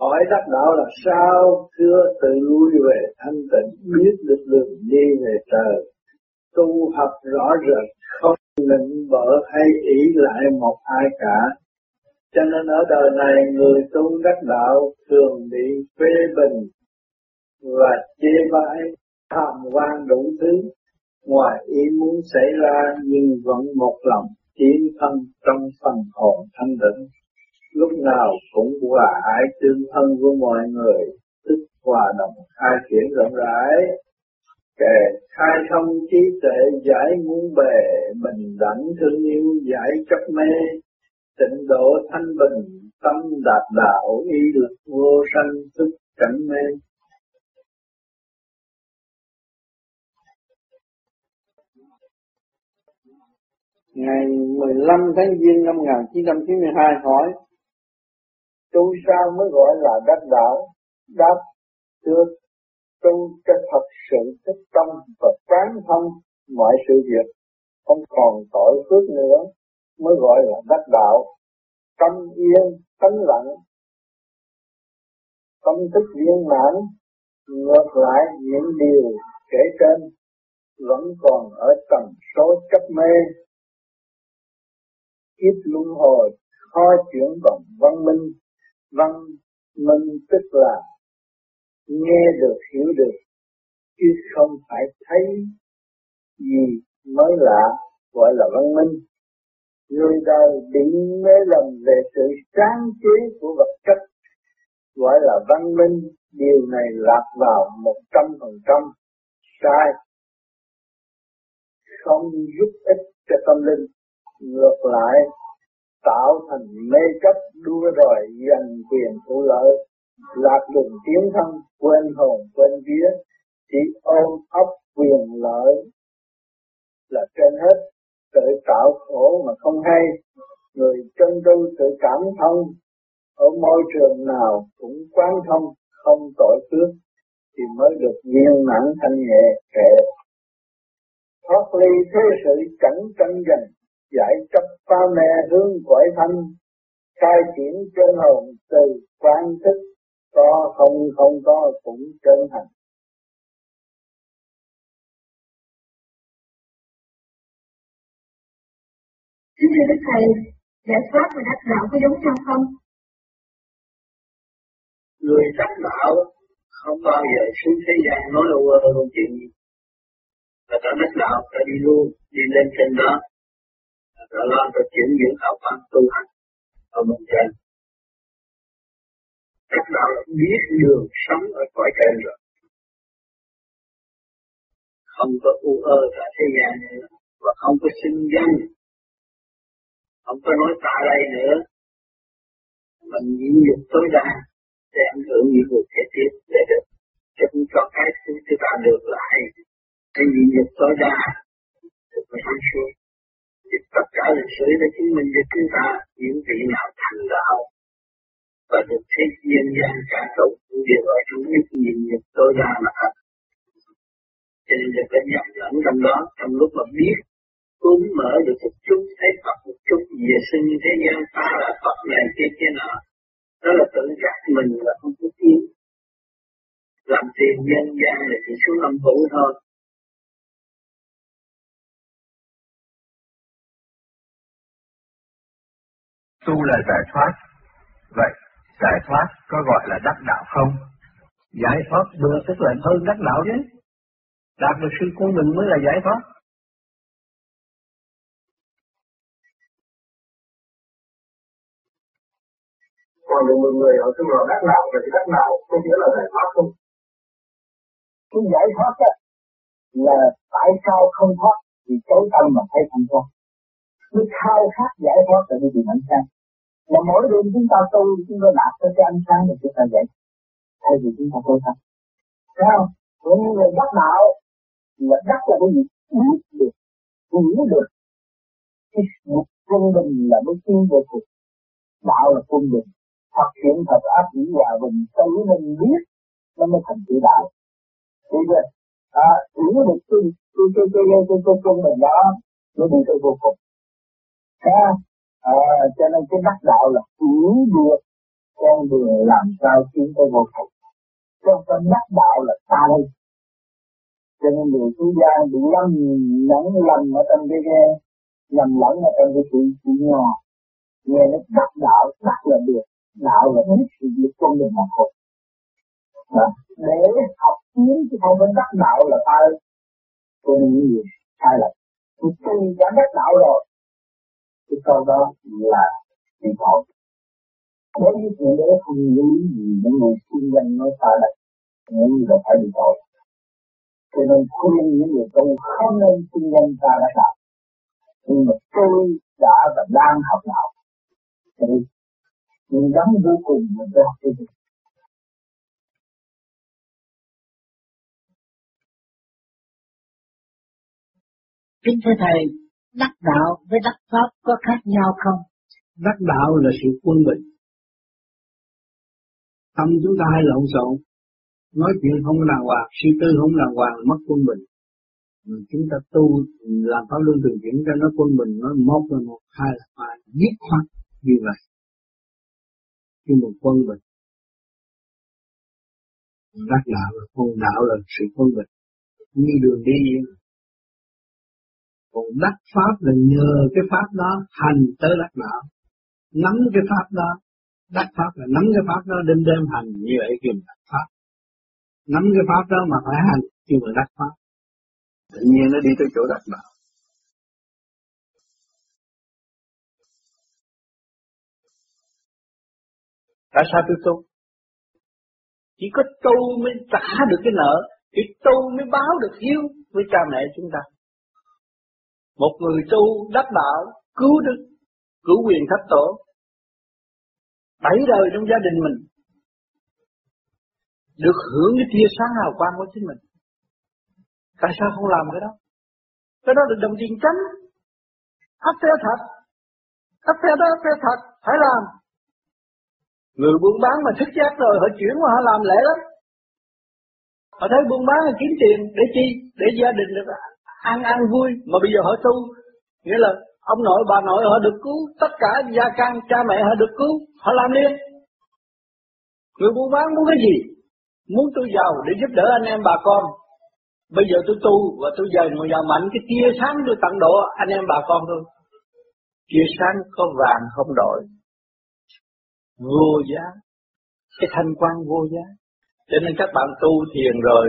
[0.00, 5.04] hỏi đắc đạo là sao thưa tự lui về thanh tịnh, biết được đường đi
[5.22, 5.74] về trời.
[6.56, 7.86] Tu học rõ rệt,
[8.20, 11.38] không định vợ hay ý lại một ai cả.
[12.34, 15.66] Cho nên ở đời này, người tu đắc đạo thường bị
[15.98, 16.68] phê bình
[17.62, 17.90] và
[18.20, 18.78] chê bai,
[19.30, 20.70] tham quan đủ thứ.
[21.26, 24.26] Ngoài ý muốn xảy ra, nhưng vẫn một lòng
[24.58, 25.12] tiến thân
[25.46, 27.08] trong phần hồn thanh định
[27.74, 31.02] lúc nào cũng hòa ái, tương thân với mọi người,
[31.44, 33.74] tức hòa đồng, khai triển rộng rãi.
[34.78, 37.76] Kể khai thông trí tuệ, giải muôn bề,
[38.22, 40.52] bình đẳng thương yêu, giải chấp mê.
[41.38, 46.80] Tịnh độ thanh bình, tâm đạt đạo, y lực vô sanh thức cảnh mê.
[53.94, 54.26] Ngày
[54.58, 57.32] 15 tháng Giêng năm 1992 hỏi
[58.80, 60.68] Tu sao mới gọi là đắc đạo?
[61.08, 61.36] đắc
[62.04, 62.36] được
[63.02, 64.86] tu cho thật sự thích tâm
[65.20, 66.04] và quán thông
[66.56, 67.32] mọi sự việc
[67.84, 69.38] không còn tội phước nữa,
[69.98, 71.24] mới gọi là đắc đạo
[71.98, 73.46] tâm yên, tánh lặng,
[75.64, 76.74] tâm thức viên mãn,
[77.48, 79.10] ngược lại những điều
[79.50, 80.10] kể trên,
[80.88, 83.12] vẫn còn ở tầng số chấp mê
[85.38, 86.36] kiếp luân hồi
[86.70, 88.32] khó chuyển bằng văn minh
[88.92, 89.12] văn
[89.76, 90.74] minh tức là
[91.86, 93.16] nghe được, hiểu được,
[93.98, 95.22] chứ không phải thấy
[96.38, 96.80] gì
[97.16, 97.62] mới lạ,
[98.12, 99.00] gọi là văn minh.
[99.90, 102.22] Người đời bị mê lầm về sự
[102.56, 103.98] sáng chế của vật chất,
[104.94, 106.10] gọi là văn minh.
[106.32, 108.82] Điều này lạc vào một trăm phần trăm
[109.62, 109.86] sai,
[112.04, 113.86] không giúp ích cho tâm linh,
[114.40, 115.16] ngược lại
[116.02, 118.59] tạo thành mê chấp đua đòi giành
[118.90, 119.86] quyền thủ lợi,
[120.36, 123.08] lạc đường tiến thân, quên hồn, quên vía,
[123.72, 125.74] chỉ ôm ấp quyền lợi
[127.08, 127.76] là trên hết.
[128.34, 130.02] Tự tạo khổ mà không hay,
[130.74, 132.58] người chân tu tự cảm thông,
[133.36, 135.64] ở môi trường nào cũng quán thông,
[136.04, 136.88] không tội phước
[137.56, 139.92] thì mới được viên mãn thanh nhẹ kệ
[141.48, 143.66] thoát ly thế sự chẳng tranh giành
[144.16, 146.36] giải chấp pha mẹ hướng cõi thanh
[147.20, 148.84] khai triển chân hồn từ
[149.18, 149.78] quan thức
[150.32, 152.68] có không không có cũng chân thành
[159.58, 160.22] Kính thưa Đức Thầy,
[160.88, 162.64] giải thoát và đắc đạo có giống nhau không?
[165.26, 166.10] Người đắc đạo
[166.80, 168.78] không bao giờ xuống thế gian nói đâu ơ
[169.14, 169.48] chuyện gì.
[170.68, 172.04] Và ta đắc đạo, ta đi luôn,
[172.34, 173.12] đi lên trên đó,
[174.30, 176.28] rồi lo cho chuyển những học pháp tu hành
[177.00, 177.46] ở bên trên.
[179.72, 182.38] Các bạn biết đường sống ở cõi trên rồi.
[185.14, 187.06] Không có u ơ cả thế gian nữa
[187.44, 188.54] và không có sinh danh.
[190.24, 191.54] Không có nói tạ đây nữa.
[193.10, 194.28] Mình nhịn nhục tối đa
[194.94, 196.84] để ảnh hưởng những vụ kế tiếp để được
[197.36, 199.34] chứ không cho cái thứ chúng ta được lại.
[200.14, 201.16] Cái nhịn nhục tối đa
[202.12, 202.99] được mới sáng suốt
[203.70, 205.84] thì tất cả lịch sử đã chứng minh cho chúng ta
[206.20, 207.56] những vị nào thành đạo
[208.70, 210.56] và được thế nhân gian cả tụng
[210.88, 213.12] đều ở trong nhất nhìn nhật tối đa mà thật.
[214.66, 217.18] Cho nên là phải nhận lẫn trong đó, trong lúc mà biết
[217.84, 221.70] cũng mở được một chút, thấy Phật một chút, về sinh thế gian ta là
[221.82, 222.92] Phật này kia kia nọ.
[223.62, 225.62] Đó là tự giác mình là không có tiếng.
[227.12, 229.50] Làm tiền nhân gian là chỉ xuống âm phủ thôi.
[236.50, 237.32] Tu là giải thoát.
[238.18, 238.32] Vậy,
[238.82, 240.70] giải thoát có gọi là đắc đạo không?
[241.62, 243.56] Giải thoát được tức là hơn đắc đạo chứ.
[244.62, 246.20] Đạt được sự của mình mới là giải thoát.
[253.28, 256.28] Còn một người ở trong là đắc đạo thì đắc đạo có nghĩa là giải
[256.32, 256.70] thoát không?
[258.32, 259.12] Cái giải thoát á,
[260.06, 260.18] là
[260.54, 263.26] tại sao không thoát thì tối tâm mà thấy không thoát.
[264.12, 266.26] Cái khao khát giải thoát là đi tìm ánh sáng
[266.92, 269.74] mà mỗi đêm chúng ta tu chúng ta đạt tới cái ánh sáng thì chúng
[269.76, 270.04] ta dậy
[270.82, 271.76] thay vì chúng ta tu thật
[272.56, 272.88] thấy không
[273.24, 274.22] cũng như người đắc đạo
[275.08, 275.82] là đắc là cái gì
[276.18, 276.72] biết được
[277.32, 277.88] hiểu được
[278.92, 279.02] cái
[279.32, 281.26] một quân bình là mới tiến vô cùng
[282.10, 282.88] đạo là quân bình
[283.34, 286.00] thật hiện thật áp dĩ hòa bình tự mình biết
[286.58, 287.42] nó mới thành tự đạo
[288.30, 288.62] hiểu chưa
[289.10, 290.20] à, hiểu được cái
[290.54, 292.18] cái cái cái cái cái quân bình đó
[292.76, 293.52] cái, cái, cái, vô cái,
[294.64, 294.82] ha
[295.40, 295.52] à,
[295.96, 297.98] cho nên cái đắc đạo là hiểu được
[298.60, 300.72] con đường làm sao tiến tới vô cùng.
[301.44, 303.02] Cho nên đắc đạo là ta đây.
[304.40, 305.90] Cho nên người thứ gia bị lầm
[306.50, 307.60] lẫn lầm ở trong cái
[308.56, 310.26] lầm lẫn ở trong cái sự chuyện nhỏ
[311.04, 312.84] nghe nó đắc đạo đắc là được
[313.14, 315.10] đạo là biết sự việc con đường mà học
[316.76, 316.98] để
[317.38, 319.38] học tiến chứ không phải đắc đạo là ta
[320.44, 321.02] cho nên những gì
[321.40, 321.72] sai lầm.
[322.18, 323.58] Thì tùy đã đắc đạo rồi
[324.70, 325.20] cái câu đó
[325.72, 325.86] là
[326.42, 326.80] bị tội.
[328.00, 331.28] Nếu như chuyện đấy không lưu ý gì những người xung quanh nói ta là
[331.90, 332.94] những người phải đi tội.
[334.12, 337.34] Cho nên khuyên những người tu không nên xung quanh ta đã đạo
[338.30, 340.68] nhưng mà tôi đã và đang học đạo.
[341.58, 341.66] Thì
[342.68, 344.44] nhưng đóng vô cùng mình phải học cái gì?
[351.84, 352.59] Kính thưa Thầy,
[352.94, 355.40] đắc đạo với đắc pháp có khác nhau không?
[355.96, 357.42] Đắc đạo là sự quân bình.
[359.76, 360.92] Tâm chúng ta hay lộn xộn,
[361.80, 364.62] nói chuyện không đàng hoàng, suy tư không đàng hoàng, mất quân bình.
[365.46, 366.24] Ừ, chúng ta tu
[366.92, 369.86] làm pháp luân thường chuyển cho nó quân bình, nó một là một, hai là
[369.96, 370.84] hai, giết khoát
[371.22, 371.58] như vậy.
[373.24, 374.02] Khi một quân bình.
[376.70, 378.70] Đắc đạo là quân đạo là sự quân bình.
[379.34, 380.39] Như đường đi vậy
[382.12, 384.30] còn đắc pháp là nhờ cái pháp đó
[384.60, 385.60] hành tới đắc đạo.
[386.44, 387.30] Nắm cái pháp đó,
[387.96, 391.06] đắc pháp là nắm cái pháp đó đem đem hành như vậy kiềm đắc pháp.
[392.14, 394.32] Nắm cái pháp đó mà phải hành kêu là đắc pháp.
[395.32, 396.70] Tự nhiên nó đi tới chỗ đắc đạo.
[403.54, 403.96] Tại sao tôi?
[404.04, 404.14] Tu
[405.78, 407.74] chỉ có tu mới trả được cái nợ
[408.14, 409.60] chỉ tu mới báo được hiếu
[409.92, 410.82] với cha mẹ chúng ta
[412.42, 413.02] một người tu
[413.36, 413.80] đắc đạo,
[414.20, 414.58] cứu đức,
[415.26, 416.04] cứu quyền thất tổ.
[417.84, 418.96] Bảy đời trong gia đình mình
[421.24, 423.20] được hưởng cái tia sáng hào quang của chính mình.
[424.60, 425.50] Tại sao không làm cái đó?
[426.44, 427.38] Cái đó được đồng tiền chánh.
[428.68, 429.18] Áp theo thật.
[430.30, 431.18] Áp theo đó, áp theo thật.
[431.44, 431.82] Phải làm.
[433.40, 435.98] Người buôn bán mà thức giác rồi, họ chuyển qua họ làm lễ lắm.
[437.58, 439.26] Họ thấy buôn bán là kiếm tiền để chi?
[439.60, 440.28] Để gia đình được
[440.82, 441.48] ăn ăn vui.
[441.70, 442.34] Mà bây giờ họ tu,
[443.04, 443.30] nghĩa là
[443.60, 446.92] ông nội, bà nội họ được cứu, tất cả gia can, cha mẹ họ được
[446.98, 447.92] cứu, họ làm liền.
[449.58, 450.54] Người buôn bán muốn cái gì?
[451.34, 453.22] Muốn tôi giàu để giúp đỡ anh em bà con.
[454.16, 457.18] Bây giờ tôi tu và tôi giờ người giàu mạnh, cái tia sáng tôi tặng
[457.18, 458.42] độ anh em bà con thôi.
[459.50, 461.18] Tia sáng có vàng không đổi.
[462.78, 463.44] Vô giá.
[464.40, 465.44] Cái thanh quan vô giá.
[466.10, 467.64] Cho nên các bạn tu thiền rồi,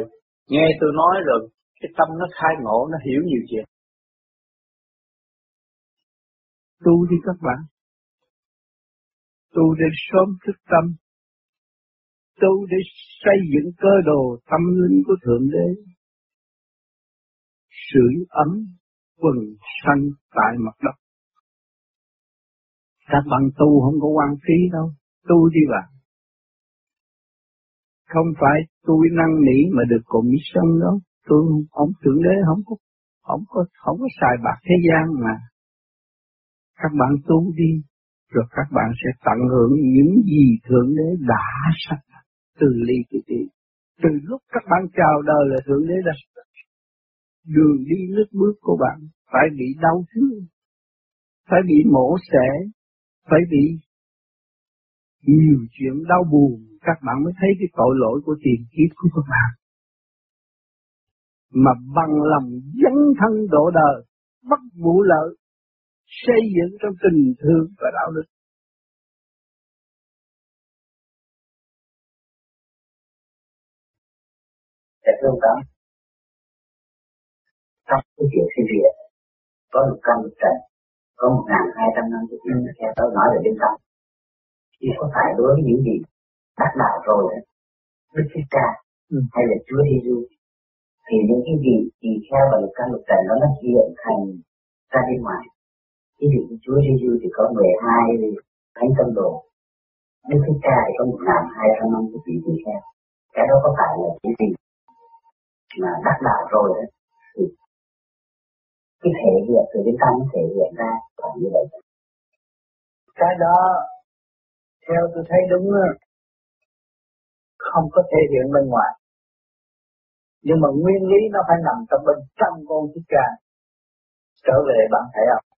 [0.49, 1.39] nghe tôi nói rồi
[1.81, 3.65] cái tâm nó khai ngộ, nó hiểu nhiều chuyện.
[6.85, 7.59] Tu đi các bạn.
[9.55, 10.95] Tu để sớm thức tâm.
[12.41, 12.77] Tu để
[13.23, 15.91] xây dựng cơ đồ tâm linh của thượng đế.
[17.69, 18.65] Sưởi ấm
[19.17, 19.35] quần
[19.83, 20.95] sanh tại mặt đất.
[23.07, 24.91] Các bạn tu không có quan phí đâu.
[25.27, 25.89] Tu đi bạn.
[28.07, 31.41] Không phải tôi năng nỉ mà được commission đâu tôi
[31.71, 32.75] không thượng đế không có
[33.27, 35.35] không có không có xài bạc thế gian mà.
[36.81, 37.71] Các bạn tu đi,
[38.33, 41.45] rồi các bạn sẽ tận hưởng những gì thượng đế đã
[41.87, 41.99] sẵn
[42.59, 43.41] từ ly từ tỷ
[44.03, 46.11] từ lúc các bạn chào đời là thượng đế đã
[47.45, 48.99] đường đi nước bước của bạn
[49.31, 50.45] phải bị đau thương,
[51.49, 52.47] phải bị mổ xẻ,
[53.29, 53.79] phải bị
[55.27, 56.51] nhiều chuyện đau buồn.
[56.81, 59.60] Các bạn mới thấy cái tội lỗi của tiền kiếp của các bạn
[61.51, 62.49] mà bằng lòng
[62.83, 64.05] dấn thân độ đời
[64.49, 65.35] bất vụ lợi
[66.07, 68.23] xây dựng trong tình thương và đạo đức.
[75.03, 75.57] Để thương cảm.
[77.87, 79.01] Trong cái chuyện sinh việc
[79.71, 80.55] có một căn một trận
[81.19, 83.75] có một ngàn hai trăm năm trước năm theo tôi nói về bên trong
[84.79, 85.97] chỉ có phải đối với những gì
[86.59, 87.23] đắc đạo rồi
[88.15, 88.67] Đức Thích Ca
[89.13, 89.17] ừ.
[89.33, 90.15] hay là Chúa Giêsu
[91.11, 94.21] thì những cái gì tùy theo và lục căn lục trần đó nó hiện thành
[94.91, 95.43] ra bên ngoài.
[96.19, 98.31] Ví dụ như Chúa Giêsu thì có 12
[98.77, 99.31] thánh tâm đồ.
[100.29, 102.81] Đức Thích Ca thì có một ngàn hai trăm năm cái vị tỳ kheo.
[103.35, 104.47] Cái đó có phải là cái gì
[105.81, 106.85] mà đắc đạo rồi đó?
[107.35, 107.43] Thì
[109.01, 111.65] cái thể hiện, từ cái tâm thể hiện ra phải như vậy.
[113.19, 113.57] Cái đó,
[114.85, 115.67] theo tôi thấy đúng
[117.57, 118.91] không có thể hiện bên ngoài
[120.47, 123.25] nhưng mà nguyên lý nó phải nằm trong bên trong con thích ca.
[124.45, 125.51] Trở về bạn thấy không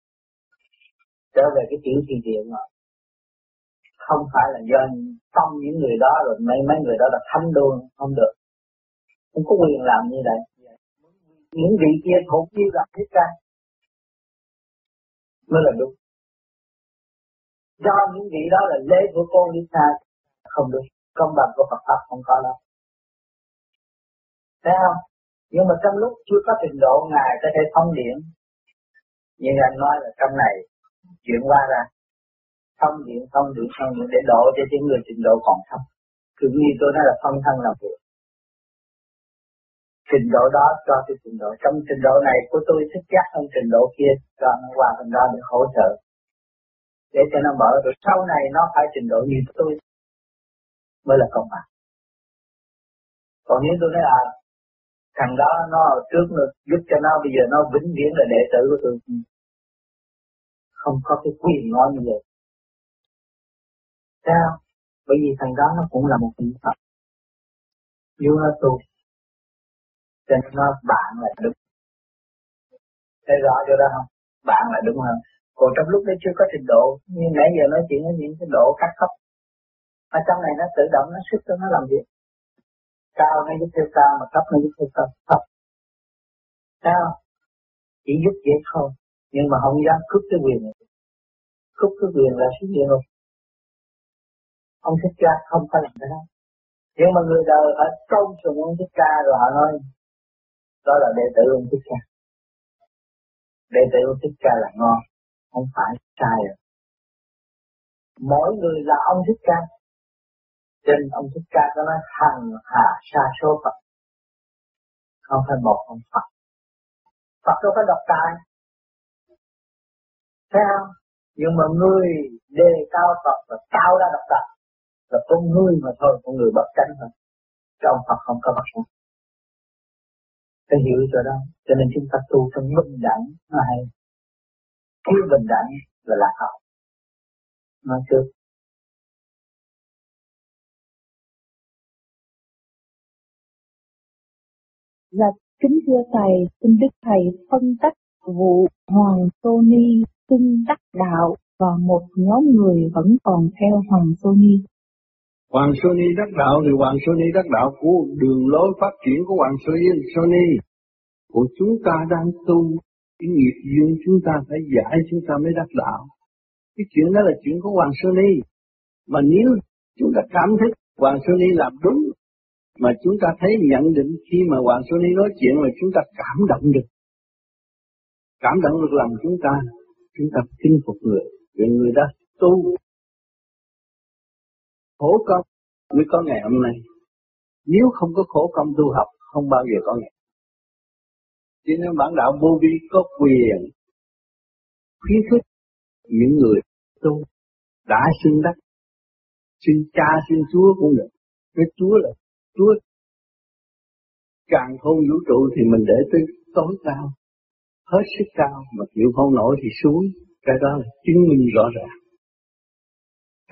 [1.35, 2.63] trở về cái tiểu thiên địa mà.
[4.07, 4.81] Không phải là do
[5.37, 8.33] tâm những người đó rồi, mấy mấy người đó là thánh đôn không được.
[9.33, 10.41] Không có quyền làm như vậy.
[11.59, 13.27] Những vị kia thuộc như là thích ca.
[15.51, 15.95] Mới là đúng.
[17.85, 19.87] Do những vị đó là lễ của con đi xa
[20.55, 20.85] không được
[21.15, 22.57] công bằng của Phật pháp không có đâu
[24.65, 24.99] thấy không?
[25.53, 28.15] Nhưng mà trong lúc chưa có trình độ, ngài có thể thông điện
[29.43, 30.55] như anh nói là trong này
[31.25, 31.83] chuyển qua ra.
[32.81, 35.83] Thông điện thông điện thông điện để độ cho những người trình độ còn thấp.
[36.39, 37.99] Cứ như tôi nói là thông thân làm việc
[40.13, 41.51] trình độ đó cho cái trình độ.
[41.63, 44.89] Trong trình độ này của tôi thích chắc hơn trình độ kia, cho nó qua
[44.99, 45.89] bên đó để hỗ trợ.
[47.15, 47.97] Để cho nó mở được.
[48.07, 49.71] Sau này nó phải trình độ như tôi.
[51.07, 51.69] Mới là công bằng.
[53.47, 54.17] Còn nếu tôi nói là
[55.19, 58.43] thằng đó nó trước nó giúp cho nó bây giờ nó vĩnh viễn là đệ
[58.53, 58.95] tử của tôi.
[60.73, 62.21] Không có cái quyền nói như vậy.
[64.27, 64.49] Sao?
[65.07, 66.77] Bởi vì thằng đó nó cũng là một vị Phật.
[68.19, 68.79] Yêu nó tu
[70.33, 71.57] cho nên nó bạn là đúng.
[73.27, 74.09] Thấy rõ chỗ đó không?
[74.51, 75.17] Bạn là đúng hơn.
[75.59, 76.85] Còn trong lúc nó chưa có trình độ
[77.17, 79.11] như nãy giờ nói chuyện với những cái độ cắt cấp,
[80.17, 82.05] ở trong này nó tự động nó xuất cho nó làm việc
[83.21, 85.41] cao nó giúp theo cao mà thấp nó giúp theo thấp thấp.
[86.87, 87.07] Cao
[88.05, 88.89] chỉ giúp vậy thôi.
[89.35, 90.75] Nhưng mà không dám cướp cái quyền này.
[91.79, 93.05] Cướp cái quyền là sự gì ngục.
[94.89, 96.21] Ông thích ca, không phải làm cái đó.
[96.99, 99.71] Nhưng mà người đời ở tôn sùng ông thích ca rồi, họ nói,
[100.87, 101.99] đó là đệ tử ông thích ca.
[103.75, 104.99] Đệ tử ông thích ca là ngon,
[105.53, 106.57] không phải sai rồi.
[108.31, 109.59] Mỗi người là ông thích ca
[110.87, 113.77] trên ông thích ca có nói, hằng hà sa số Phật.
[115.23, 116.27] Không phải một ông Phật.
[117.45, 118.31] Phật đâu phải độc tài.
[120.53, 120.89] Thấy không?
[121.41, 122.07] Nhưng mà người
[122.59, 124.47] đề cao Phật và cao ra độc tài
[125.11, 127.11] là con người mà thôi, con người bất tranh thôi.
[127.83, 128.87] Trong Phật không có bất tranh
[130.73, 131.37] phải hiểu cho đó.
[131.67, 133.23] Cho nên chúng ta tu trong bình đẳng
[133.53, 133.81] nó hay.
[135.07, 135.69] Thiếu bình đẳng
[136.09, 136.57] là lạc hậu.
[137.89, 138.25] Nói trước.
[145.19, 145.31] Dạ,
[145.63, 147.93] kính thưa Thầy, xin Đức Thầy phân tách
[148.27, 154.11] vụ Hoàng sony Ni xưng đắc đạo và một nhóm người vẫn còn theo Hoàng
[154.23, 154.55] sony.
[155.53, 159.35] Hoàng sony đắc đạo thì Hoàng sony đắc đạo của đường lối phát triển của
[159.35, 159.57] Hoàng
[160.15, 160.47] sony.
[161.33, 162.59] Của chúng ta đang tu,
[163.19, 166.01] cái nghiệp duyên chúng ta phải giải chúng ta mới đắc đạo.
[166.77, 168.33] Cái chuyện đó là chuyện của Hoàng sony.
[169.09, 169.49] Mà nếu
[169.99, 172.01] chúng ta cảm thấy Hoàng sony làm đúng
[172.83, 175.91] mà chúng ta thấy nhận định khi mà Hoàng Xuân Ni nói chuyện là chúng
[175.95, 176.87] ta cảm động được.
[178.45, 179.55] Cảm động được lòng chúng ta,
[180.17, 181.25] chúng ta chinh phục người,
[181.57, 182.03] vì người đã
[182.41, 182.53] tu.
[184.99, 185.45] Khổ công
[185.95, 186.77] mới có ngày hôm nay.
[187.67, 190.13] Nếu không có khổ công tu học, không bao giờ có ngày.
[191.65, 193.59] Cho nên bản đạo vô vi có quyền
[195.03, 195.47] khuyến khích
[196.09, 196.61] những người
[197.03, 197.23] tu
[197.87, 198.57] đã xưng đắc
[199.67, 201.09] xưng cha xưng chúa cũng được
[201.55, 202.11] cái chúa là
[202.57, 202.75] Chúa
[204.49, 206.23] càng không vũ trụ thì mình để tới
[206.55, 207.05] tối cao,
[207.93, 210.05] hết sức cao mà chịu không nổi thì xuống,
[210.47, 211.99] cái đó là chứng minh rõ ràng.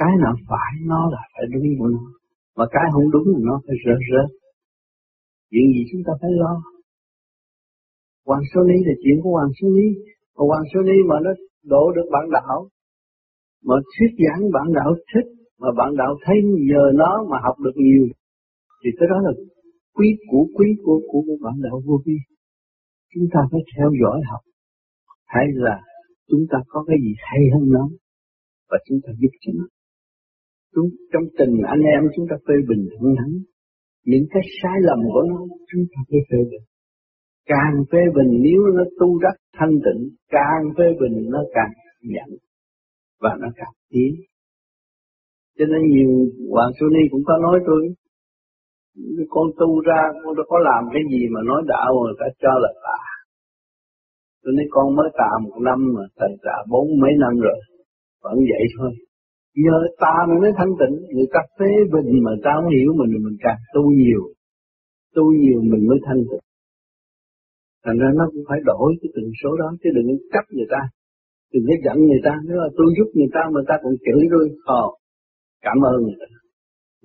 [0.01, 2.05] Cái nào phải nó là phải đúng của nó,
[2.57, 4.29] mà cái không đúng thì nó phải rớt rớt.
[5.51, 6.55] Chuyện gì chúng ta phải lo.
[8.27, 9.89] Hoàng số Ni là chuyện của Hoàng số Ni,
[10.37, 11.31] mà Hoàng số Ni mà nó
[11.65, 12.69] đổ được bạn đạo,
[13.65, 15.29] mà thuyết giảng bạn đạo thích,
[15.61, 16.37] mà bạn đạo thấy
[16.71, 18.07] nhờ nó mà học được nhiều,
[18.81, 19.33] thì cái đó là
[19.97, 22.17] quý của quý của của, của bản đạo vô vi.
[23.15, 24.43] Chúng ta phải theo dõi học.
[25.27, 25.77] Hay là
[26.31, 27.85] chúng ta có cái gì hay hơn nó
[28.71, 29.67] và chúng ta giúp cho nó.
[30.75, 33.31] Chúng trong tình anh em chúng ta phê bình thẳng thắn
[34.05, 35.39] những cái sai lầm của nó
[35.73, 36.65] chúng ta phải phê bình.
[37.47, 42.31] Càng phê bình nếu nó tu đắc thanh tịnh càng phê bình nó càng nhận
[43.21, 44.13] và nó càng tiến.
[45.59, 46.11] Cho nên nhiều
[46.51, 47.95] hoàng sư ni cũng có nói tôi
[49.35, 52.53] con tu ra, con đâu có làm cái gì mà nói đạo mà ta cho
[52.65, 53.01] là tà.
[54.43, 57.59] Tôi nói con mới tà một năm mà thành tà bốn mấy năm rồi,
[58.25, 58.91] vẫn vậy thôi.
[59.65, 63.13] Nhờ ta mình mới thanh tịnh, người ta phê bình mà ta không hiểu mình
[63.25, 64.23] mình càng tu nhiều
[65.15, 66.45] tu nhiều mình mới thanh tịnh.
[67.85, 70.81] Thành ra nó cũng phải đổi cái tần số đó, chứ đừng chấp người ta,
[71.53, 72.33] đừng có giận người ta.
[72.49, 74.83] Nếu là tôi giúp người ta mà ta còn chửi tôi khò,
[75.61, 76.27] cảm ơn người ta.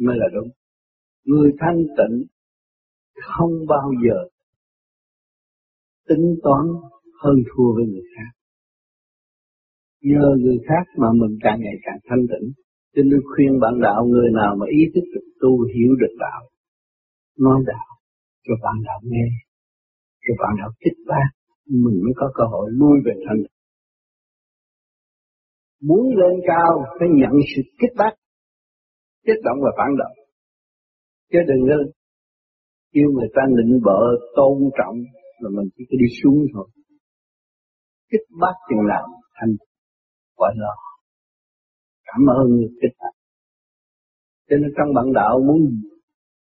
[0.05, 0.49] Mới là đúng.
[1.25, 2.15] Người thanh tịnh
[3.23, 4.17] không bao giờ
[6.07, 6.65] tính toán
[7.23, 8.31] hơn thua với người khác.
[10.01, 12.47] Nhờ người khác mà mình càng ngày càng thanh tịnh,
[12.95, 16.41] Cho nên khuyên bạn đạo người nào mà ý thức được tu hiểu được đạo,
[17.39, 17.87] nói đạo,
[18.45, 19.27] cho bạn đạo nghe,
[20.23, 21.29] cho bạn đạo kích bác,
[21.67, 23.57] mình mới có cơ hội lui về thanh tịnh.
[25.87, 28.13] Muốn lên cao phải nhận sự kích bác,
[29.25, 30.24] kích động và phản động.
[31.31, 31.75] Chứ đừng có
[32.93, 34.01] kêu người ta nịnh bợ,
[34.35, 34.97] tôn trọng,
[35.39, 36.67] là mình chỉ có đi xuống thôi.
[38.11, 39.05] Kích bác chừng nào
[39.35, 39.55] thành
[40.37, 40.73] gọi là
[42.05, 43.13] cảm ơn người kích bác.
[44.49, 45.59] Cho nên trong bản đạo muốn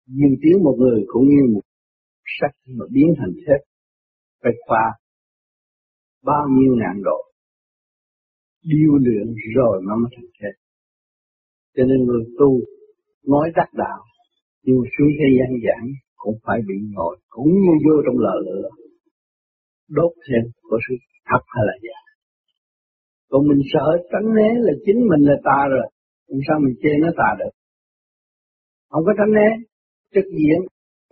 [0.07, 1.61] duyên tiến một người cũng như một
[2.39, 3.61] sắt mà biến thành thép,
[4.43, 4.83] phải qua
[6.23, 7.29] bao nhiêu ngàn độ
[8.63, 10.55] điêu luyện rồi nó mới thành thép
[11.75, 12.59] cho nên người tu
[13.27, 14.03] nói đắc đạo
[14.67, 15.87] dù xuống thế gian giảng
[16.21, 18.69] cũng phải bị ngồi cũng như vô trong lò lửa.
[19.97, 20.95] Đốt thêm có sự
[21.29, 21.99] thật hay là giả.
[23.29, 25.87] Còn mình sợ tránh né là chính mình là ta rồi.
[26.27, 27.53] Làm sao mình chê nó tà được?
[28.89, 29.49] Không có tránh né
[30.13, 30.59] trách diện,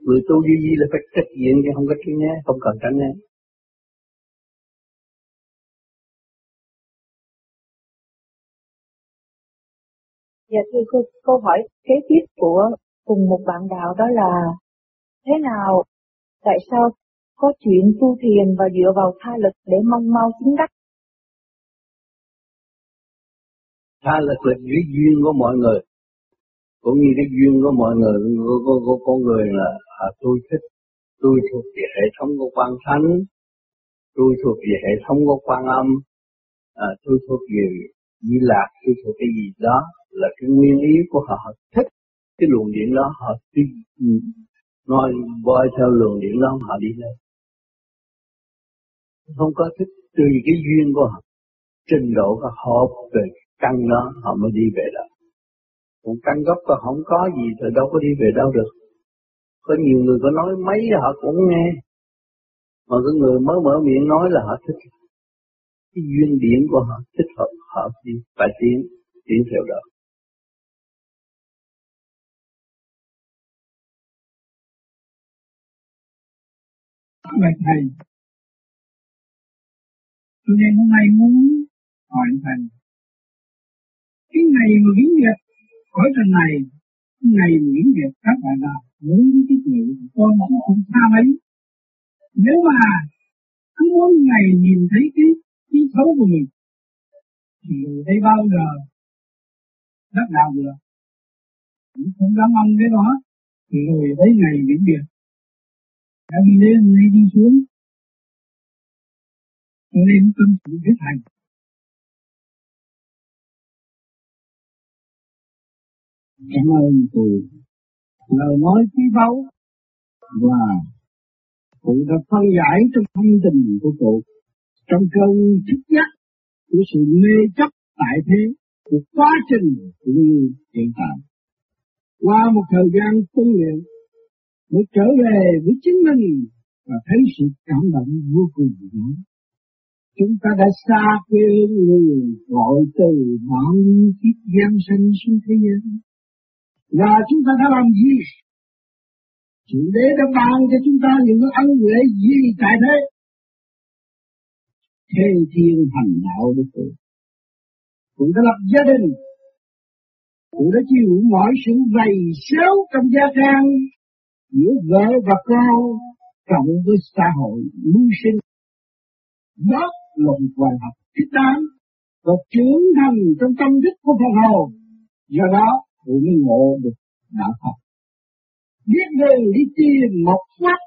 [0.06, 2.74] người tu duy duy là phải trách diện chứ không có tránh né không cần
[2.82, 3.12] tránh né.
[10.52, 12.62] Dạ thưa cô, câu hỏi kế tiếp của
[13.08, 14.32] cùng một bạn đạo đó là
[15.26, 15.84] thế nào,
[16.44, 16.84] tại sao
[17.36, 20.70] có chuyện tu thiền và dựa vào tha lực để mong mau chứng đắc?
[24.04, 25.80] Tha lực là cái duyên của mọi người,
[26.82, 29.70] cũng như cái duyên của mọi người, của, của, của con người là
[30.06, 30.64] à, tôi thích,
[31.22, 33.08] tôi thuộc về hệ thống của quan thánh,
[34.16, 35.88] tôi thuộc về hệ thống của quan âm,
[36.74, 37.66] à, tôi thuộc về
[38.22, 39.78] di lạc, tôi thuộc cái gì đó
[40.10, 41.88] là cái nguyên lý của họ, họ thích
[42.38, 43.62] cái luồng điện đó, họ đi
[44.00, 44.12] ừ,
[44.88, 45.12] nói
[45.44, 47.16] voi theo luồng điện đó, họ đi lên.
[49.38, 51.22] Không có thích tùy cái duyên của họ,
[51.90, 53.22] trình độ của hợp về
[53.60, 55.06] căn đó, họ mới đi về đó.
[56.04, 58.72] Còn căn gốc và không có gì thì đâu có đi về đâu được.
[59.62, 61.66] Có nhiều người có nói mấy họ cũng nghe.
[62.90, 64.80] Mà cái người mới mở miệng nói là họ thích.
[65.94, 68.88] Cái duyên điển của họ, thích hợp, họ đi, phải tiến
[69.26, 69.80] tiến theo đó.
[77.36, 77.82] Bạch Thầy,
[80.44, 81.34] tôi đang hôm nay muốn
[82.14, 82.60] hỏi Thầy,
[84.32, 85.38] cái ngày mà biến nghiệp
[85.94, 86.52] khỏi trần này,
[87.20, 89.86] cái ngày mà biến nghiệp các bạn nào muốn với cái chuyện
[90.16, 91.28] con cũng không xa mấy.
[92.46, 92.80] Nếu mà
[93.76, 95.30] cứ muốn ngày nhìn thấy cái
[95.72, 96.48] cái xấu của mình,
[97.64, 97.76] thì
[98.08, 98.66] đây bao giờ
[100.16, 100.78] đắc đạo được.
[101.94, 103.08] Cũng không dám mong cái đó,
[103.70, 105.04] thì rồi đấy ngày biến biệt
[106.32, 107.56] đã đi lên nay đi xuống
[109.92, 111.18] cho nên tâm sự với thầy.
[116.54, 117.26] cảm ơn từ
[118.38, 119.34] lời nói quý báu
[120.42, 120.64] và
[121.82, 124.22] cụ đã phân giải trong tâm tình của cụ,
[124.88, 125.32] trong cơn
[125.68, 126.10] thức giác
[126.70, 128.42] của sự mê chấp tại thế,
[128.84, 129.68] của quá trình
[130.00, 131.16] cũng như hiện tại
[132.20, 133.76] qua một thời gian tu luyện
[134.72, 136.24] mới trở về với chính mình
[136.88, 139.14] và thấy sự cảm động vô cùng lớn.
[140.18, 141.48] Chúng ta đã xa quê
[141.86, 142.08] người
[142.48, 143.12] gọi từ
[143.52, 145.82] bao nhiêu kiếp gian sanh xuống thế gian.
[147.00, 148.16] Và chúng ta đã làm gì?
[149.70, 152.98] Chủ đế đã ban cho chúng ta những cái ân huệ gì tại thế?
[155.14, 156.88] Thế thiên hành đạo đức tự.
[158.18, 159.08] Cũng đã lập gia đình.
[160.56, 162.16] Cũng đã chịu mọi sự vầy
[162.48, 163.66] xéo trong gia trang
[164.52, 165.76] giữa vợ và con
[166.50, 167.60] cộng với xã hội
[167.94, 168.38] mưu sinh.
[169.72, 169.84] Đó
[170.16, 171.62] là một bài học thích đáng
[172.26, 174.68] và trưởng thành trong tâm thức của Phật hồn.
[175.30, 175.70] Do đó,
[176.06, 176.98] cũng ngộ được
[177.40, 177.78] đạo Phật.
[178.92, 180.80] Biết đường đi tìm một pháp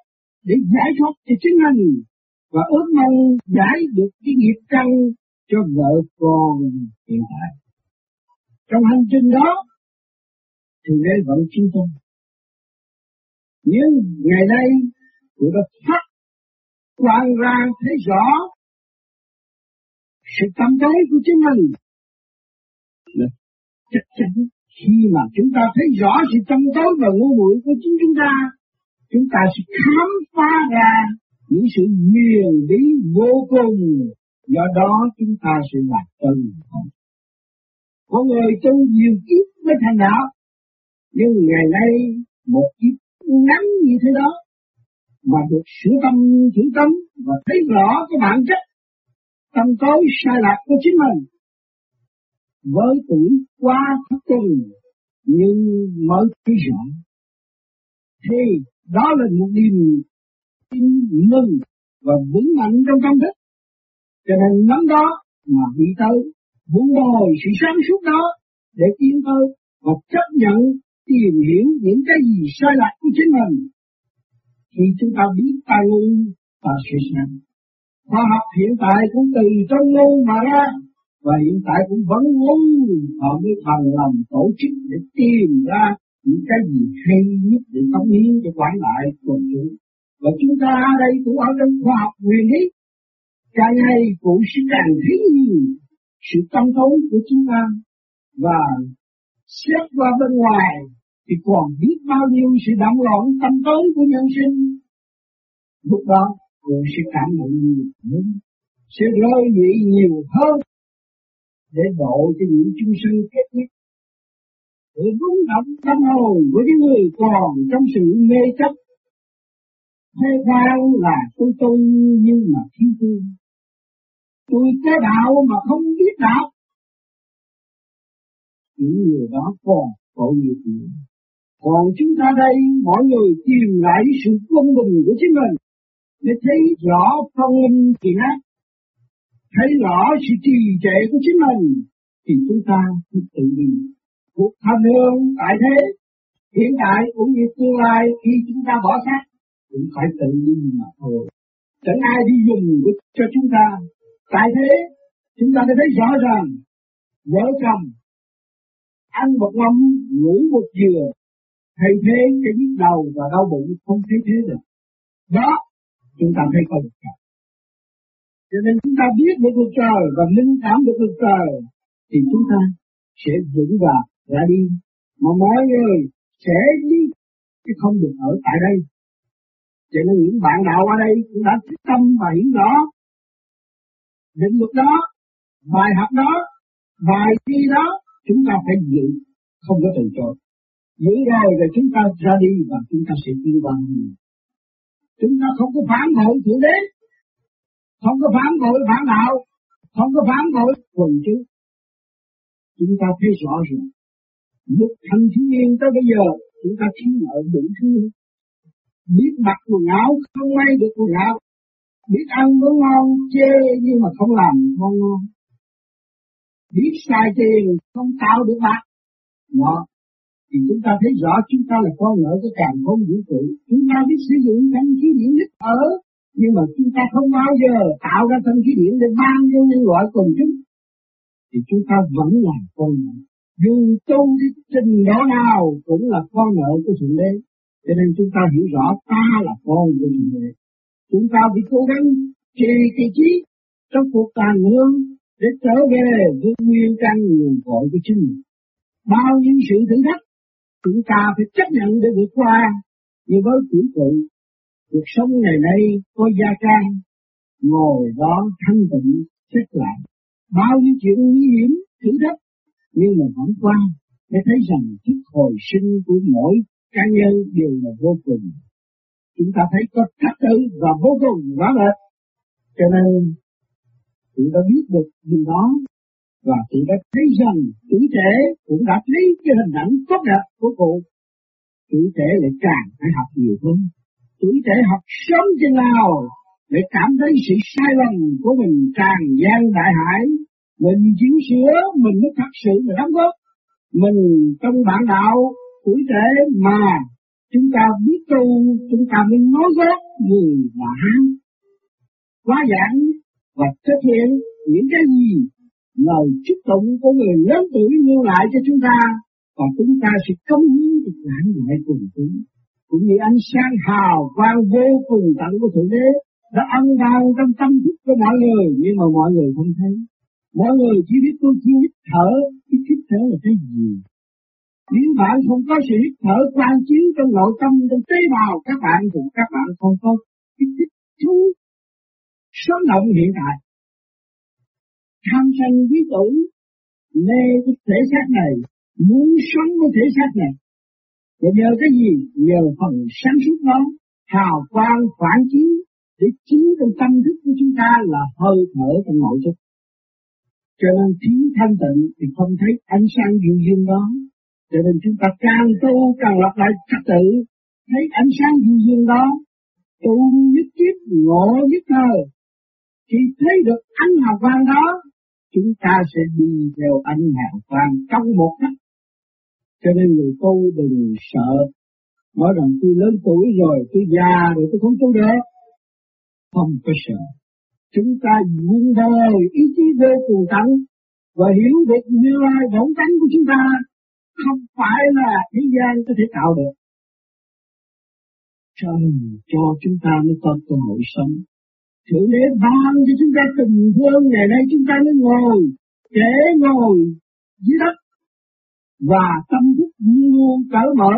[0.44, 2.02] để giải thoát cho chính mình
[2.52, 4.86] và ước mong giải được cái nghiệp căn
[5.50, 6.52] cho vợ con
[7.08, 7.50] hiện tại.
[8.70, 9.50] Trong hành trình đó,
[10.84, 11.86] thì đây vẫn chúng tôi
[13.64, 13.92] nhưng
[14.26, 14.66] ngày nay
[15.36, 16.02] tôi đã phát
[16.96, 18.26] quan ra thấy rõ
[20.38, 21.62] sự tâm tối của chính mình.
[23.18, 23.26] Là
[23.92, 24.32] chắc chắn
[24.76, 28.14] khi mà chúng ta thấy rõ sự tâm tối và ngu muội của chính chúng
[28.20, 28.32] ta
[29.10, 30.92] chúng ta sẽ khám phá ra
[31.48, 32.82] những sự huyền bí
[33.16, 33.76] vô cùng.
[34.46, 36.36] Do đó chúng ta sẽ đạt tân
[38.10, 40.22] có người tu nhiều kiếp mới thành đạo,
[41.12, 41.92] nhưng ngày nay
[42.46, 42.96] một kiếp
[43.48, 44.30] ngắn như thế đó,
[45.26, 46.14] mà được sửa tâm
[46.54, 46.88] chủ tâm
[47.26, 48.62] và thấy rõ cái bản chất
[49.54, 51.18] tâm tối sai lạc của chính mình.
[52.74, 54.46] Với tuổi quá thất tuần,
[55.24, 55.58] nhưng
[56.08, 56.80] mới thấy rõ.
[58.24, 58.42] Thì
[58.94, 60.02] đó là một niềm
[60.70, 60.84] tin
[61.30, 61.50] mừng
[62.04, 63.34] và vững mạnh trong tâm thức.
[64.26, 65.06] Cho nên nắm đó
[65.46, 66.16] mà đi tới
[66.72, 68.22] vun bồi sự sáng suốt đó
[68.76, 69.44] để tiến tới
[69.82, 70.58] và chấp nhận
[71.08, 73.54] tìm hiểu những cái gì sai lạc của chính mình
[74.74, 76.02] khi chúng ta biết ta ngu
[76.64, 77.32] ta sẽ sáng
[78.10, 80.64] khoa học hiện tại cũng từ trong ngu mà ra,
[81.26, 82.58] và hiện tại cũng vẫn ngu
[83.20, 85.84] họ mới bằng lòng tổ chức để tìm ra
[86.26, 89.72] những cái gì hay nhất để cống hiến cho quản lại quần chúng.
[90.22, 92.62] Và chúng ta ở đây cũng ở trong khoa học nguyên lý.
[93.58, 95.60] Càng ngày cũng sẽ càng thấy nhiều
[96.28, 97.62] sự tâm tối của chúng ta
[98.44, 98.60] và
[99.58, 100.74] xét qua bên ngoài
[101.26, 104.56] thì còn biết bao nhiêu sự động loạn tâm tối của nhân sinh.
[105.90, 106.24] Lúc đó
[106.64, 107.84] người sẽ cảm nhận nhiều
[108.96, 110.56] sẽ rơi lụy nhiều hơn
[111.72, 113.68] để độ cho những chúng sinh kết nhất.
[114.96, 118.72] Để rung động tâm hồn của những người còn trong sự mê chấp.
[120.18, 121.76] Thế gian là tôi tu
[122.26, 123.12] nhưng mà thiếu tu.
[124.50, 126.44] Tôi có đạo mà không biết đạo.
[128.80, 130.88] Những người đó còn tội nghiệp nữa.
[131.64, 135.54] Còn chúng ta đây, mỗi người tìm lại sự quân bình của chính mình
[136.24, 138.38] để thấy rõ phong minh thiện ác,
[139.54, 141.62] thấy rõ sự trì trệ của chính mình,
[142.24, 143.74] thì chúng ta phải tự mình
[144.36, 145.76] cuộc thanh hương tại thế
[146.56, 149.22] hiện tại cũng như tương lai khi chúng ta bỏ xác
[149.70, 151.20] cũng phải tự nhiên mà thôi.
[151.84, 152.66] Chẳng ai đi dùng
[153.16, 153.66] cho chúng ta.
[154.34, 154.70] Tại thế
[155.38, 156.46] chúng ta đã thấy rõ ràng
[157.32, 157.82] vợ chồng
[159.10, 159.74] ăn một năm
[160.20, 161.04] ngủ một dừa
[161.78, 164.62] thay thế cái nhức đầu và đau bụng không thấy thế được.
[165.36, 165.50] Đó,
[166.18, 166.94] chúng ta thấy có được
[168.50, 171.46] cho nên chúng ta biết được cuộc trời và linh cảm được cuộc trời
[172.10, 172.60] thì chúng ta
[173.22, 174.60] sẽ vững vàng ra đi.
[175.22, 175.96] Mà mọi người
[176.44, 176.58] sẽ
[176.90, 177.02] đi,
[177.64, 178.76] chứ không được ở tại đây.
[179.92, 182.70] Cho nên những bạn đạo ở đây cũng đã quyết tâm và hiểu rõ.
[184.40, 184.92] Định luật đó,
[185.74, 186.32] bài học đó,
[187.08, 187.86] bài thi đó
[188.26, 189.06] chúng ta phải giữ,
[189.64, 190.34] không có từ chối.
[191.04, 193.80] Giữ rồi rồi chúng ta ra đi và chúng ta sẽ tiêu bằng
[195.20, 196.76] chúng ta không có phản bội chủ đế.
[198.02, 199.32] Không có phản bội phản đạo.
[199.96, 201.36] Không có phản bội quần chứ
[202.78, 203.84] chúng ta thấy rõ rồi
[204.78, 206.24] lúc thành thiếu niên tới bây giờ,
[206.62, 207.90] chúng ta thiếu nợ đủ thứ.
[209.16, 211.34] Biết mặc quần áo, không may được quần áo.
[212.12, 213.50] Biết ăn có ngon, chê
[213.84, 215.20] nhưng mà không làm ngon ngon
[216.76, 217.62] biết sai tiền
[217.94, 218.82] không tạo được bạc
[219.62, 219.76] đó.
[220.48, 223.40] Thì chúng ta thấy rõ chúng ta là con nợ cái càng không vũ trụ.
[223.68, 225.80] Chúng ta biết sử dụng thanh khí điển đích ở,
[226.40, 227.74] nhưng mà chúng ta không bao giờ
[228.06, 230.54] tạo ra thanh khí điển để mang cho nhân loại cùng chúng.
[231.50, 233.16] Thì chúng ta vẫn là con nợ
[233.64, 233.74] dù
[234.08, 237.30] tu đến trình độ nào cũng là con nợ của sự đế.
[237.84, 240.48] Cho nên chúng ta hiểu rõ ta là con của sự đế.
[241.12, 242.06] Chúng ta phải cố gắng
[242.58, 243.30] trì kỳ trí
[243.92, 244.92] trong cuộc tàn hương
[245.40, 246.08] để trở về
[246.40, 248.40] với nguyên căn nguồn cội của chính mình.
[249.06, 250.22] Bao nhiêu sự thử thách,
[250.84, 252.58] chúng ta phải chấp nhận để vượt qua
[253.28, 254.10] như với tuổi cụ
[254.90, 255.80] cuộc sống ngày nay
[256.16, 256.84] có gia can
[257.62, 259.10] ngồi đó thanh tịnh
[259.52, 259.98] xét lại.
[260.58, 262.40] Bao nhiêu chuyện nguy hiểm, thử thách,
[262.92, 263.78] nhưng mà vẫn qua.
[264.30, 266.54] Để thấy rằng thức hồi sinh của mỗi
[266.92, 268.44] cá nhân đều là vô cùng.
[269.36, 271.96] Chúng ta thấy có thách tự và vô cùng rõ rệt.
[272.78, 273.34] Cho nên
[274.36, 275.64] chúng ta biết được điều đó.
[276.48, 277.58] Và chúng ta thấy rằng
[277.90, 278.30] tuổi trẻ
[278.66, 280.92] cũng đã thấy cái hình ảnh tốt đẹp của cụ.
[281.90, 283.78] Tuổi trẻ lại càng phải học nhiều hơn.
[284.40, 286.08] Tuổi trẻ học sớm chừng nào
[286.72, 290.22] để cảm thấy sự sai lầm của mình càng gian đại hải
[290.84, 293.34] mình chỉnh sửa, mình mới thật sự là đóng góp.
[294.02, 294.20] Mình
[294.62, 295.36] trong bản đạo
[295.84, 296.24] tuổi trẻ
[296.64, 296.82] mà
[297.52, 298.44] chúng ta biết tu,
[298.90, 300.92] chúng ta mới nói góp người mà
[302.44, 302.96] quá giảng
[303.60, 304.28] và thực hiện
[304.72, 305.30] những cái gì
[306.08, 308.98] lời chúc tụng của người lớn tuổi lưu lại cho chúng ta,
[309.58, 312.34] và chúng ta sẽ cống hiến được lãng lại cùng chúng
[312.90, 316.08] cũng như ánh sáng hào quang vô cùng tận của thượng đế
[316.56, 319.94] đã ăn vào trong tâm thức của mọi người, nhưng mà mọi người không thấy.
[320.60, 322.30] Mọi người chỉ biết tôi chỉ hít thở
[322.68, 323.88] chỉ hít thở là cái gì.
[324.94, 328.52] Nếu bạn không có sự hít thở quan chiếu trong nội tâm, trong tế bào
[328.68, 330.10] các bạn, thì các bạn không có
[330.56, 331.36] cái thích thú
[332.64, 333.54] sống động hiện tại
[335.26, 336.24] tham sân quý tử
[337.26, 338.52] mê cái thể xác này
[339.08, 340.52] muốn sống với thể xác này
[341.40, 342.12] để nhờ cái gì
[342.48, 343.80] nhờ phần sáng suốt đó
[344.34, 345.70] hào quang phản chiếu
[346.20, 349.56] để chiếu trong tâm thức của chúng ta là hơi thở trong nội thức
[350.80, 354.02] Cho nên thiếu thanh tịnh thì không thấy ánh sáng dịu dương đó.
[354.70, 357.24] Cho nên chúng ta càng tu càng lập lại trật tự,
[357.90, 359.24] thấy ánh sáng dịu dương đó,
[360.04, 360.14] tu
[360.54, 362.18] nhất kiếp ngộ nhất thời.
[363.10, 364.84] Khi thấy được ánh hào quang đó,
[365.54, 368.74] chúng ta sẽ đi theo ánh hào quang trong một khắc.
[369.82, 371.52] Cho nên người tu đừng sợ,
[372.36, 375.40] nói rằng tôi lớn tuổi rồi, tôi già rồi tôi không tu được.
[376.52, 377.20] Không có sợ.
[377.94, 378.34] Chúng ta
[378.66, 380.68] vun đời ý chí vô cùng tận
[381.38, 383.62] và hiểu được như lai bổn tánh của chúng ta
[384.42, 386.74] không phải là thế gian có thể tạo được.
[388.80, 389.02] Trời
[389.52, 391.32] cho chúng ta mới có cơ hội sống.
[392.08, 395.58] Thượng đế ban cho chúng ta tình thương ngày nay chúng ta mới ngồi,
[396.18, 396.32] để
[396.62, 396.96] ngồi
[397.64, 397.96] dưới đất
[399.10, 399.90] và tâm thức
[400.34, 401.14] luôn cởi mở,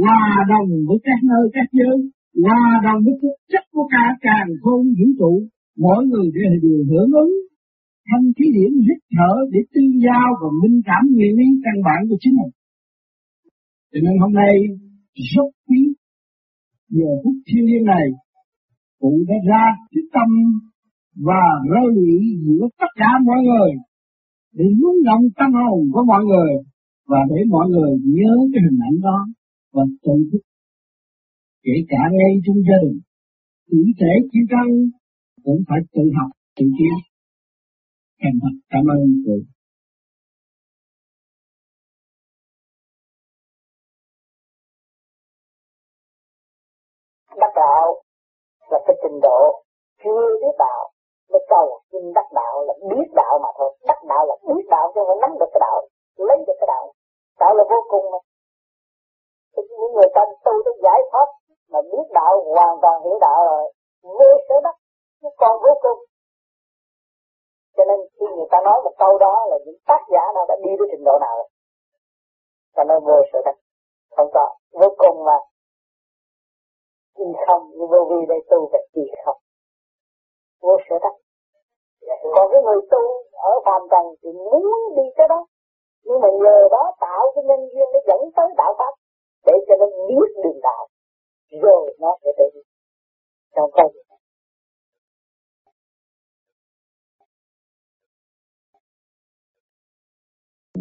[0.00, 1.96] hòa đồng với các nơi các giới,
[2.44, 5.32] hòa đồng với thực chất của cả càng không vũ trụ,
[5.84, 7.32] mỗi người đều đều hưởng ứng
[8.08, 12.00] thanh khí điển hít thở để tương giao và minh cảm nguyên lý căn bản
[12.08, 12.52] của chính mình.
[13.92, 14.54] Cho nên hôm nay
[15.32, 15.80] rất quý
[16.96, 18.06] giờ phút thiên liêng này
[19.00, 20.28] cụ đã ra cái tâm
[21.26, 23.70] và rơi lụy giữa tất cả mọi người,
[24.52, 26.52] để rung động tâm hồn của mọi người
[27.06, 29.18] và để mọi người nhớ cái hình ảnh đó
[29.72, 30.42] và tự thức
[31.64, 33.00] kể cả ngay trong gia đình,
[33.70, 34.66] tử thể chỉ căn
[35.44, 36.94] cũng phải tự học, tự tiến
[38.22, 39.38] thành thật, cảm ơn cụ
[47.40, 48.03] đắc đạo
[48.74, 49.38] là cái trình độ
[50.02, 50.82] chưa biết đạo.
[51.30, 53.70] Mới cầu xin đắc đạo là biết đạo mà thôi.
[53.90, 55.78] Đắc đạo là biết đạo cho phải nắm được cái đạo,
[56.28, 56.84] lấy được cái đạo.
[57.40, 58.18] Đạo là vô cùng mà.
[59.56, 61.28] Thì những người ta tu tới giải thoát
[61.70, 64.76] mà biết đạo hoàn toàn hiểu đạo rồi, vô sở đắc
[65.22, 66.00] chứ còn vô cùng.
[67.76, 70.56] Cho nên khi người ta nói một câu đó là những tác giả nào đã
[70.64, 71.48] đi đến trình độ nào rồi,
[72.74, 73.56] ta nói vô sở đắc.
[74.16, 75.38] Không có, vô cùng mà
[77.16, 79.40] chi không như vô vi đây tu về chi không?
[80.62, 81.14] Vô sở đắc.
[82.34, 83.02] Còn cái người tu
[83.50, 84.64] ở phàm trần thì muốn
[84.96, 85.40] đi cái đó.
[86.04, 88.94] Nhưng mà nhờ đó tạo cái nhân duyên nó dẫn tới đạo pháp
[89.46, 90.82] để cho nó biết đường đạo.
[91.62, 92.60] Rồi nó sẽ tự
[93.56, 93.86] trong cái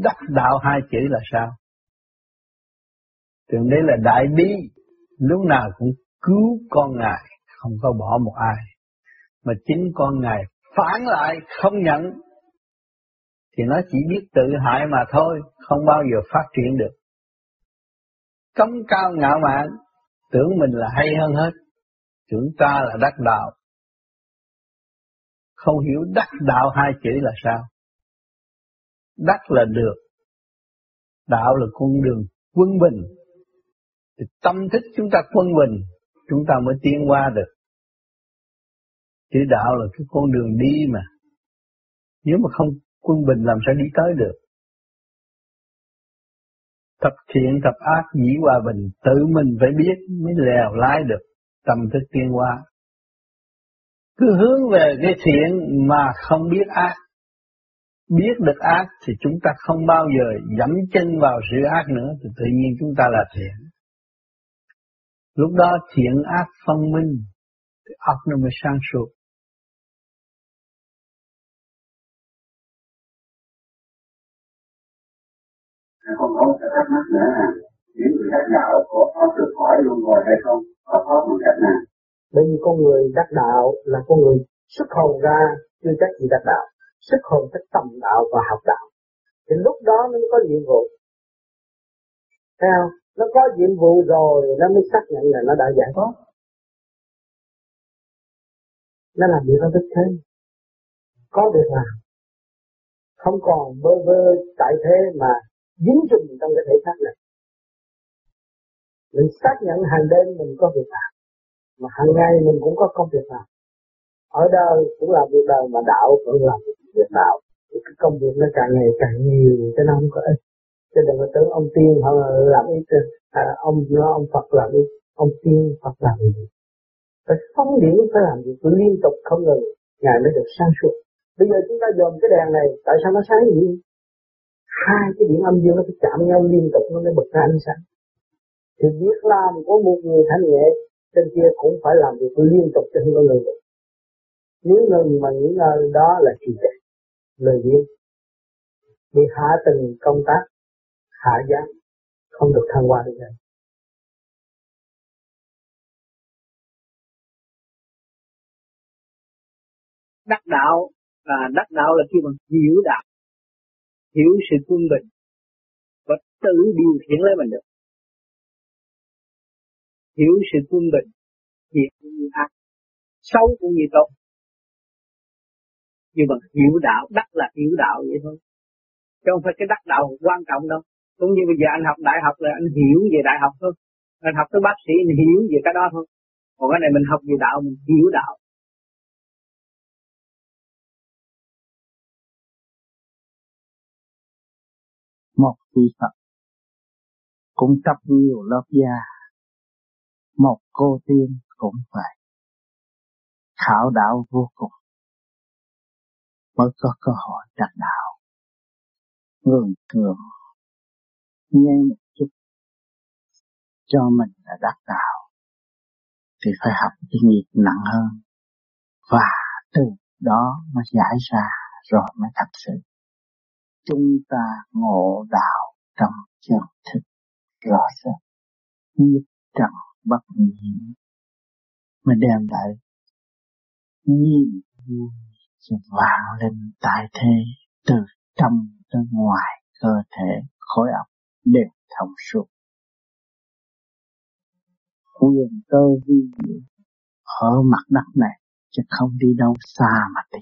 [0.03, 1.49] đắc đạo hai chữ là sao?
[3.51, 4.49] Thượng đấy là đại bi,
[5.17, 5.91] lúc nào cũng
[6.23, 7.23] cứu con ngài,
[7.57, 8.63] không có bỏ một ai.
[9.45, 10.43] Mà chính con ngài
[10.77, 12.01] phản lại, không nhận,
[13.57, 16.95] thì nó chỉ biết tự hại mà thôi, không bao giờ phát triển được.
[18.57, 19.67] Cống cao ngạo mạn,
[20.31, 21.51] tưởng mình là hay hơn hết,
[22.31, 23.51] tưởng ta là đắc đạo.
[25.55, 27.59] Không hiểu đắc đạo hai chữ là sao?
[29.17, 29.95] Đắc là được,
[31.27, 33.01] đạo là con đường quân bình.
[34.19, 35.85] Thì tâm thức chúng ta quân bình,
[36.29, 37.51] chúng ta mới tiến qua được.
[39.33, 41.01] Chữ đạo là cái con đường đi mà.
[42.23, 42.67] Nếu mà không
[43.01, 44.35] quân bình làm sao đi tới được.
[47.01, 51.23] Tập thiện tập ác dĩ hòa bình, tự mình phải biết mới lèo lái được
[51.65, 52.63] tâm thức tiến hoa.
[54.17, 55.49] Cứ hướng về cái thiện
[55.87, 56.95] mà không biết ác,
[58.09, 62.09] biết được ác thì chúng ta không bao giờ dẫm chân vào sự ác nữa
[62.23, 63.62] thì tự nhiên chúng ta là thiện.
[65.35, 67.11] Lúc đó thiện ác phân minh
[67.85, 69.07] thì óc nó mới sáng suốt.
[76.17, 77.47] Không có một thắc mắc nữa là
[77.97, 80.59] những người đắc đạo có thoát được khỏi luân hồi hay không?
[80.83, 81.79] Có thoát một cách nào?
[82.33, 85.39] Bởi vì con người đắc đạo là con người xuất hồn ra
[85.83, 86.65] chưa chắc gì đắc đạo
[87.09, 88.85] sức hồn thích tầm đạo và học đạo
[89.49, 90.81] thì lúc đó nó mới có nhiệm vụ
[92.59, 95.89] thấy không nó có nhiệm vụ rồi, nó mới xác nhận là nó đã giải
[95.95, 96.13] thoát.
[99.17, 100.05] Nó làm việc nó thích thế?
[101.29, 101.89] Có việc làm.
[103.17, 104.21] Không còn bơ vơ
[104.57, 105.31] tại thế mà
[105.77, 107.15] dính chung trong cái thể xác này.
[109.13, 111.11] Mình xác nhận hàng đêm mình có việc làm,
[111.79, 113.45] mà hàng ngày mình cũng có công việc làm.
[114.29, 116.55] Ở đời cũng là việc đời mà đạo vẫn là
[116.95, 117.39] việc đạo.
[117.69, 120.42] Thì cái công việc nó càng ngày càng nhiều cho nó không có ích
[120.93, 122.11] cho đừng có tưởng ông tiên họ
[122.53, 122.85] làm ít
[123.31, 126.45] à, ông nó ông Phật làm ít ông tiên Phật làm gì?
[127.27, 129.63] Phải phóng điểm phải làm việc liên tục không ngừng
[130.03, 130.93] ngài mới được sáng suốt.
[131.37, 133.67] Bây giờ chúng ta dòm cái đèn này tại sao nó sáng vậy?
[134.85, 137.41] Hai cái điểm âm dương nó phải chạm nhau liên tục nó mới bật ra
[137.51, 137.81] ánh sáng.
[138.77, 140.65] Thì việc làm của một người thanh nhẹ
[141.15, 143.59] trên kia cũng phải làm việc liên tục cho không có ngừng được.
[144.63, 146.73] Nếu ngừng mà nghĩ ngơi đó là trì trệ
[147.45, 147.83] lời biếng,
[149.13, 150.41] bị hạ từng công tác
[151.25, 151.61] hạ giá
[152.29, 153.33] không được thăng hoa được đây
[160.25, 160.89] đắc đạo,
[161.25, 163.03] và đắc đạo là khi bằng hiểu đạo,
[164.15, 165.09] hiểu sự quân bình,
[166.07, 167.65] và tự điều khiển lấy mình được.
[170.17, 171.11] Hiểu sự quân bình
[171.73, 172.49] thiện cũng như ác
[173.21, 174.07] xấu cũng như tốt.
[176.15, 178.37] Nhưng mà hiểu đạo, đắc là hiểu đạo vậy thôi.
[179.23, 180.81] Chứ không phải cái đắc đạo quan trọng đâu
[181.23, 183.73] cũng như bây giờ anh học đại học là anh hiểu về đại học thôi.
[184.29, 186.05] Anh học tới bác sĩ, anh hiểu về cái đó thôi.
[186.57, 188.33] Còn cái này mình học về đạo, mình hiểu đạo.
[195.37, 196.13] Một vị Phật
[197.59, 198.97] cũng tập nhiều lớp da,
[200.37, 202.13] một cô tiên cũng vậy.
[203.65, 204.71] Khảo đạo vô cùng,
[206.57, 208.07] mới có cơ hội đạt đạo.
[209.41, 210.17] Ngường thường
[211.53, 212.29] nghe một chút.
[213.85, 215.17] Cho mình là đắc đạo,
[216.45, 218.21] thì phải học cái nghiệp nặng hơn.
[219.11, 219.29] Và
[219.73, 219.81] từ
[220.19, 221.47] đó mới giải ra
[221.91, 222.73] rồi mới thật sự.
[223.85, 227.01] Chúng ta ngộ đạo trong chân thực,
[227.69, 228.21] rõ ràng,
[228.95, 229.71] nhất trần
[230.05, 230.93] bất nhiễm
[232.05, 232.67] mới đem lại
[234.05, 235.09] nhiên vui
[235.59, 237.35] cho vạn linh tại thế,
[237.87, 237.95] từ
[238.35, 241.07] trong tới ngoài cơ thể khối óc
[241.45, 242.45] đều thông suốt.
[245.19, 246.59] Quyền cơ vi diệu
[247.41, 248.39] ở mặt đất này
[248.71, 250.41] chứ không đi đâu xa mà tìm.